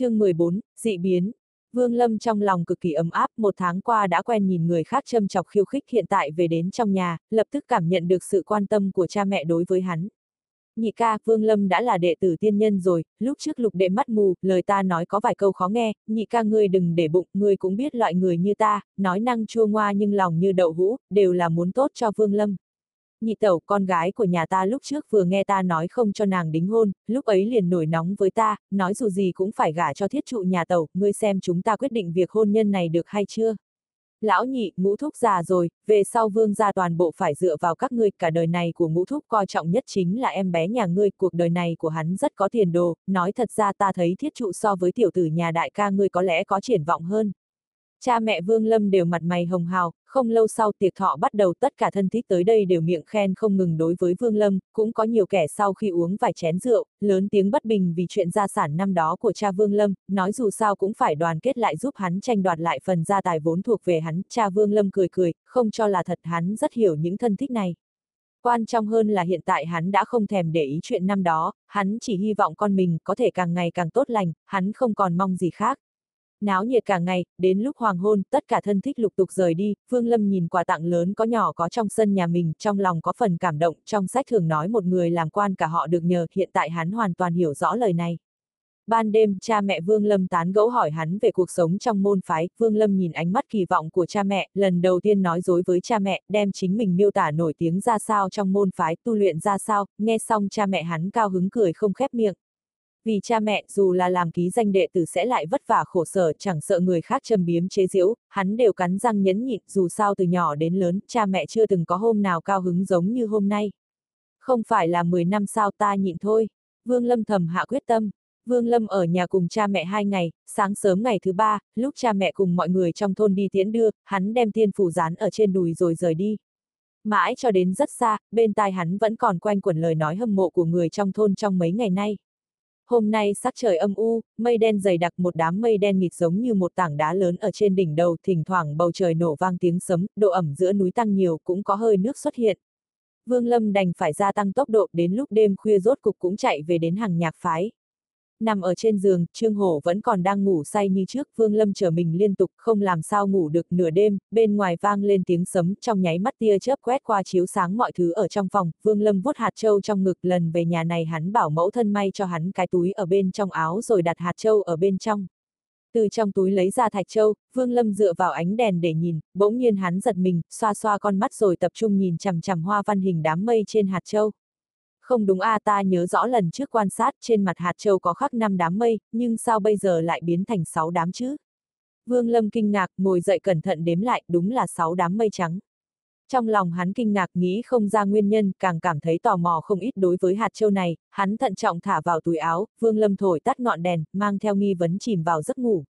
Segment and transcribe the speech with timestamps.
[0.00, 1.32] chương 14, dị biến.
[1.72, 4.84] Vương Lâm trong lòng cực kỳ ấm áp, một tháng qua đã quen nhìn người
[4.84, 8.08] khác châm chọc khiêu khích hiện tại về đến trong nhà, lập tức cảm nhận
[8.08, 10.08] được sự quan tâm của cha mẹ đối với hắn.
[10.76, 13.88] Nhị ca, Vương Lâm đã là đệ tử tiên nhân rồi, lúc trước lục đệ
[13.88, 17.08] mắt mù, lời ta nói có vài câu khó nghe, nhị ca ngươi đừng để
[17.08, 20.52] bụng, ngươi cũng biết loại người như ta, nói năng chua ngoa nhưng lòng như
[20.52, 22.56] đậu hũ, đều là muốn tốt cho Vương Lâm.
[23.20, 26.24] Nhị tẩu, con gái của nhà ta lúc trước vừa nghe ta nói không cho
[26.24, 29.72] nàng đính hôn, lúc ấy liền nổi nóng với ta, nói dù gì cũng phải
[29.72, 32.70] gả cho thiết trụ nhà tẩu, ngươi xem chúng ta quyết định việc hôn nhân
[32.70, 33.54] này được hay chưa?
[34.20, 37.74] Lão nhị, ngũ thúc già rồi, về sau vương gia toàn bộ phải dựa vào
[37.74, 40.68] các ngươi, cả đời này của ngũ thúc coi trọng nhất chính là em bé
[40.68, 43.92] nhà ngươi, cuộc đời này của hắn rất có tiền đồ, nói thật ra ta
[43.92, 46.84] thấy thiết trụ so với tiểu tử nhà đại ca ngươi có lẽ có triển
[46.84, 47.32] vọng hơn.
[48.04, 51.34] Cha mẹ Vương Lâm đều mặt mày hồng hào, không lâu sau tiệc thọ bắt
[51.34, 54.36] đầu tất cả thân thích tới đây đều miệng khen không ngừng đối với Vương
[54.36, 57.94] Lâm, cũng có nhiều kẻ sau khi uống vài chén rượu, lớn tiếng bất bình
[57.96, 61.14] vì chuyện gia sản năm đó của cha Vương Lâm, nói dù sao cũng phải
[61.14, 64.22] đoàn kết lại giúp hắn tranh đoạt lại phần gia tài vốn thuộc về hắn,
[64.28, 67.50] cha Vương Lâm cười cười, không cho là thật hắn rất hiểu những thân thích
[67.50, 67.74] này.
[68.42, 71.52] Quan trọng hơn là hiện tại hắn đã không thèm để ý chuyện năm đó,
[71.66, 74.94] hắn chỉ hy vọng con mình có thể càng ngày càng tốt lành, hắn không
[74.94, 75.78] còn mong gì khác
[76.40, 79.54] náo nhiệt cả ngày, đến lúc hoàng hôn, tất cả thân thích lục tục rời
[79.54, 82.78] đi, Vương Lâm nhìn quà tặng lớn có nhỏ có trong sân nhà mình, trong
[82.78, 85.86] lòng có phần cảm động, trong sách thường nói một người làm quan cả họ
[85.86, 88.18] được nhờ, hiện tại hắn hoàn toàn hiểu rõ lời này.
[88.86, 92.20] Ban đêm, cha mẹ Vương Lâm tán gẫu hỏi hắn về cuộc sống trong môn
[92.26, 95.40] phái, Vương Lâm nhìn ánh mắt kỳ vọng của cha mẹ, lần đầu tiên nói
[95.40, 98.70] dối với cha mẹ, đem chính mình miêu tả nổi tiếng ra sao trong môn
[98.76, 102.14] phái, tu luyện ra sao, nghe xong cha mẹ hắn cao hứng cười không khép
[102.14, 102.34] miệng.
[103.04, 106.04] Vì cha mẹ dù là làm ký danh đệ tử sẽ lại vất vả khổ
[106.04, 109.60] sở chẳng sợ người khác châm biếm chế giễu, hắn đều cắn răng nhẫn nhịn
[109.66, 112.84] dù sao từ nhỏ đến lớn, cha mẹ chưa từng có hôm nào cao hứng
[112.84, 113.70] giống như hôm nay.
[114.38, 116.48] Không phải là 10 năm sao ta nhịn thôi.
[116.84, 118.10] Vương Lâm thầm hạ quyết tâm.
[118.46, 121.94] Vương Lâm ở nhà cùng cha mẹ hai ngày, sáng sớm ngày thứ ba, lúc
[121.96, 125.14] cha mẹ cùng mọi người trong thôn đi tiễn đưa, hắn đem tiên phủ dán
[125.14, 126.36] ở trên đùi rồi rời đi.
[127.04, 130.34] Mãi cho đến rất xa, bên tai hắn vẫn còn quanh quẩn lời nói hâm
[130.34, 132.16] mộ của người trong thôn trong mấy ngày nay.
[132.90, 136.14] Hôm nay sắc trời âm u, mây đen dày đặc một đám mây đen nghịt
[136.14, 139.36] giống như một tảng đá lớn ở trên đỉnh đầu, thỉnh thoảng bầu trời nổ
[139.40, 142.58] vang tiếng sấm, độ ẩm giữa núi tăng nhiều cũng có hơi nước xuất hiện.
[143.26, 146.36] Vương Lâm đành phải gia tăng tốc độ đến lúc đêm khuya rốt cục cũng
[146.36, 147.70] chạy về đến hàng nhạc phái.
[148.40, 151.72] Nằm ở trên giường, Trương Hổ vẫn còn đang ngủ say như trước, Vương Lâm
[151.72, 155.24] trở mình liên tục, không làm sao ngủ được nửa đêm, bên ngoài vang lên
[155.24, 158.48] tiếng sấm, trong nháy mắt tia chớp quét qua chiếu sáng mọi thứ ở trong
[158.48, 161.70] phòng, Vương Lâm vuốt hạt châu trong ngực, lần về nhà này hắn bảo mẫu
[161.70, 164.76] thân may cho hắn cái túi ở bên trong áo rồi đặt hạt châu ở
[164.76, 165.26] bên trong.
[165.94, 169.20] Từ trong túi lấy ra thạch châu, Vương Lâm dựa vào ánh đèn để nhìn,
[169.34, 172.62] bỗng nhiên hắn giật mình, xoa xoa con mắt rồi tập trung nhìn chằm chằm
[172.62, 174.30] hoa văn hình đám mây trên hạt châu.
[175.10, 177.98] Không đúng a à, ta nhớ rõ lần trước quan sát trên mặt hạt châu
[177.98, 181.36] có khắc năm đám mây, nhưng sao bây giờ lại biến thành sáu đám chứ?
[182.06, 185.28] Vương Lâm kinh ngạc, ngồi dậy cẩn thận đếm lại, đúng là sáu đám mây
[185.32, 185.58] trắng.
[186.28, 189.60] Trong lòng hắn kinh ngạc nghĩ không ra nguyên nhân, càng cảm thấy tò mò
[189.64, 192.98] không ít đối với hạt châu này, hắn thận trọng thả vào túi áo, Vương
[192.98, 195.84] Lâm thổi tắt ngọn đèn, mang theo nghi vấn chìm vào giấc ngủ.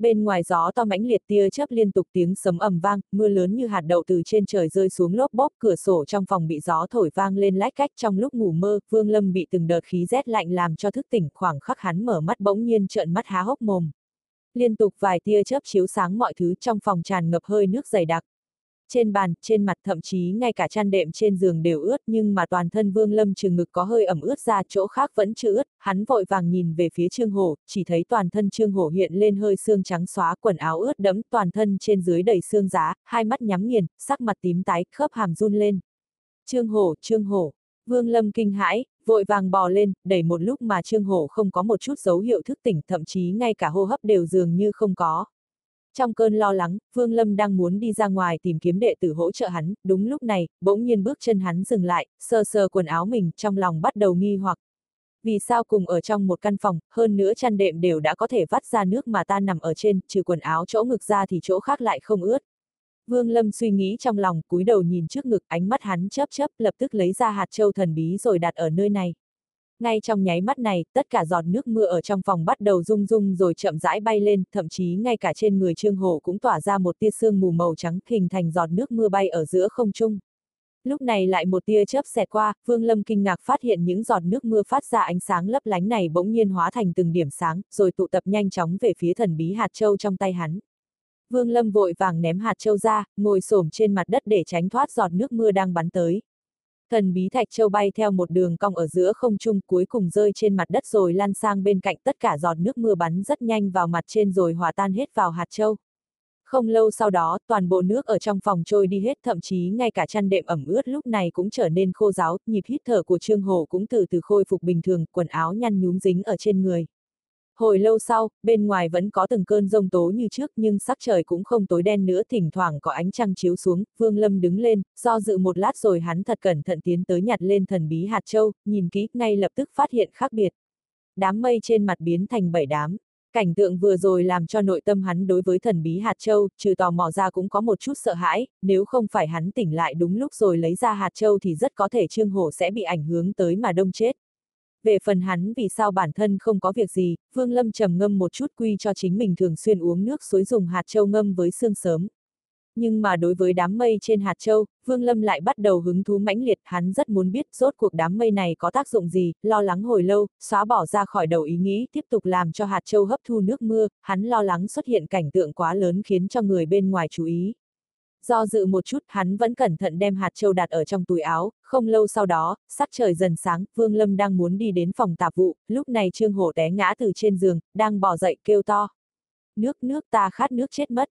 [0.00, 3.28] Bên ngoài gió to mãnh liệt tia chớp liên tục tiếng sấm ầm vang, mưa
[3.28, 6.46] lớn như hạt đậu từ trên trời rơi xuống lốp bốp, cửa sổ trong phòng
[6.46, 9.66] bị gió thổi vang lên lách cách trong lúc ngủ mơ, Vương Lâm bị từng
[9.66, 12.86] đợt khí rét lạnh làm cho thức tỉnh, khoảng khắc hắn mở mắt bỗng nhiên
[12.86, 13.90] trợn mắt há hốc mồm.
[14.54, 17.86] Liên tục vài tia chớp chiếu sáng mọi thứ trong phòng tràn ngập hơi nước
[17.86, 18.24] dày đặc.
[18.92, 22.34] Trên bàn, trên mặt thậm chí ngay cả chăn đệm trên giường đều ướt nhưng
[22.34, 25.34] mà toàn thân Vương Lâm trừ ngực có hơi ẩm ướt ra chỗ khác vẫn
[25.34, 28.72] chưa ướt, hắn vội vàng nhìn về phía Trương Hổ, chỉ thấy toàn thân Trương
[28.72, 32.22] Hổ hiện lên hơi xương trắng xóa quần áo ướt đẫm toàn thân trên dưới
[32.22, 35.80] đầy xương giá, hai mắt nhắm nghiền, sắc mặt tím tái, khớp hàm run lên.
[36.46, 37.52] Trương Hổ, Trương Hổ,
[37.86, 41.50] Vương Lâm kinh hãi, vội vàng bò lên, đẩy một lúc mà Trương Hổ không
[41.50, 44.56] có một chút dấu hiệu thức tỉnh thậm chí ngay cả hô hấp đều dường
[44.56, 45.24] như không có.
[45.94, 49.12] Trong cơn lo lắng, Vương Lâm đang muốn đi ra ngoài tìm kiếm đệ tử
[49.12, 52.68] hỗ trợ hắn, đúng lúc này, bỗng nhiên bước chân hắn dừng lại, sờ sờ
[52.68, 54.58] quần áo mình, trong lòng bắt đầu nghi hoặc.
[55.22, 58.26] Vì sao cùng ở trong một căn phòng, hơn nữa chăn đệm đều đã có
[58.26, 61.26] thể vắt ra nước mà ta nằm ở trên, trừ quần áo chỗ ngực ra
[61.26, 62.38] thì chỗ khác lại không ướt.
[63.06, 66.28] Vương Lâm suy nghĩ trong lòng, cúi đầu nhìn trước ngực, ánh mắt hắn chớp
[66.30, 69.14] chớp, lập tức lấy ra hạt châu thần bí rồi đặt ở nơi này.
[69.80, 72.82] Ngay trong nháy mắt này, tất cả giọt nước mưa ở trong phòng bắt đầu
[72.82, 76.20] rung rung rồi chậm rãi bay lên, thậm chí ngay cả trên người Trương Hổ
[76.22, 79.28] cũng tỏa ra một tia sương mù màu trắng, hình thành giọt nước mưa bay
[79.28, 80.18] ở giữa không trung.
[80.84, 84.02] Lúc này lại một tia chớp xẹt qua, Vương Lâm kinh ngạc phát hiện những
[84.02, 87.12] giọt nước mưa phát ra ánh sáng lấp lánh này bỗng nhiên hóa thành từng
[87.12, 90.32] điểm sáng, rồi tụ tập nhanh chóng về phía thần bí hạt châu trong tay
[90.32, 90.58] hắn.
[91.30, 94.68] Vương Lâm vội vàng ném hạt châu ra, ngồi xổm trên mặt đất để tránh
[94.68, 96.22] thoát giọt nước mưa đang bắn tới.
[96.90, 100.10] Thần bí thạch châu bay theo một đường cong ở giữa không trung cuối cùng
[100.10, 103.22] rơi trên mặt đất rồi lan sang bên cạnh tất cả giọt nước mưa bắn
[103.22, 105.76] rất nhanh vào mặt trên rồi hòa tan hết vào hạt châu.
[106.44, 109.70] Không lâu sau đó, toàn bộ nước ở trong phòng trôi đi hết thậm chí
[109.74, 112.80] ngay cả chăn đệm ẩm ướt lúc này cũng trở nên khô ráo, nhịp hít
[112.84, 115.98] thở của Trương hồ cũng từ từ khôi phục bình thường, quần áo nhăn nhúm
[115.98, 116.86] dính ở trên người.
[117.60, 120.98] Hồi lâu sau, bên ngoài vẫn có từng cơn rông tố như trước nhưng sắc
[121.00, 124.40] trời cũng không tối đen nữa thỉnh thoảng có ánh trăng chiếu xuống, Vương Lâm
[124.40, 127.66] đứng lên, do dự một lát rồi hắn thật cẩn thận tiến tới nhặt lên
[127.66, 130.48] thần bí hạt châu, nhìn kỹ ngay lập tức phát hiện khác biệt.
[131.16, 132.96] Đám mây trên mặt biến thành bảy đám.
[133.32, 136.48] Cảnh tượng vừa rồi làm cho nội tâm hắn đối với thần bí hạt châu,
[136.58, 139.74] trừ tò mò ra cũng có một chút sợ hãi, nếu không phải hắn tỉnh
[139.74, 142.70] lại đúng lúc rồi lấy ra hạt châu thì rất có thể Trương Hổ sẽ
[142.70, 144.16] bị ảnh hưởng tới mà đông chết.
[144.82, 148.18] Về phần hắn vì sao bản thân không có việc gì, Vương Lâm trầm ngâm
[148.18, 151.34] một chút quy cho chính mình thường xuyên uống nước suối dùng hạt châu ngâm
[151.34, 152.08] với xương sớm.
[152.76, 156.04] Nhưng mà đối với đám mây trên hạt châu, Vương Lâm lại bắt đầu hứng
[156.04, 159.08] thú mãnh liệt, hắn rất muốn biết rốt cuộc đám mây này có tác dụng
[159.08, 162.52] gì, lo lắng hồi lâu, xóa bỏ ra khỏi đầu ý nghĩ tiếp tục làm
[162.52, 165.74] cho hạt châu hấp thu nước mưa, hắn lo lắng xuất hiện cảnh tượng quá
[165.74, 167.52] lớn khiến cho người bên ngoài chú ý.
[168.26, 171.20] Do dự một chút, hắn vẫn cẩn thận đem hạt châu đặt ở trong túi
[171.20, 174.90] áo, không lâu sau đó, sắc trời dần sáng, Vương Lâm đang muốn đi đến
[174.96, 178.36] phòng tạp vụ, lúc này Trương Hổ té ngã từ trên giường, đang bỏ dậy
[178.44, 178.88] kêu to.
[179.56, 181.08] Nước nước ta khát nước chết mất.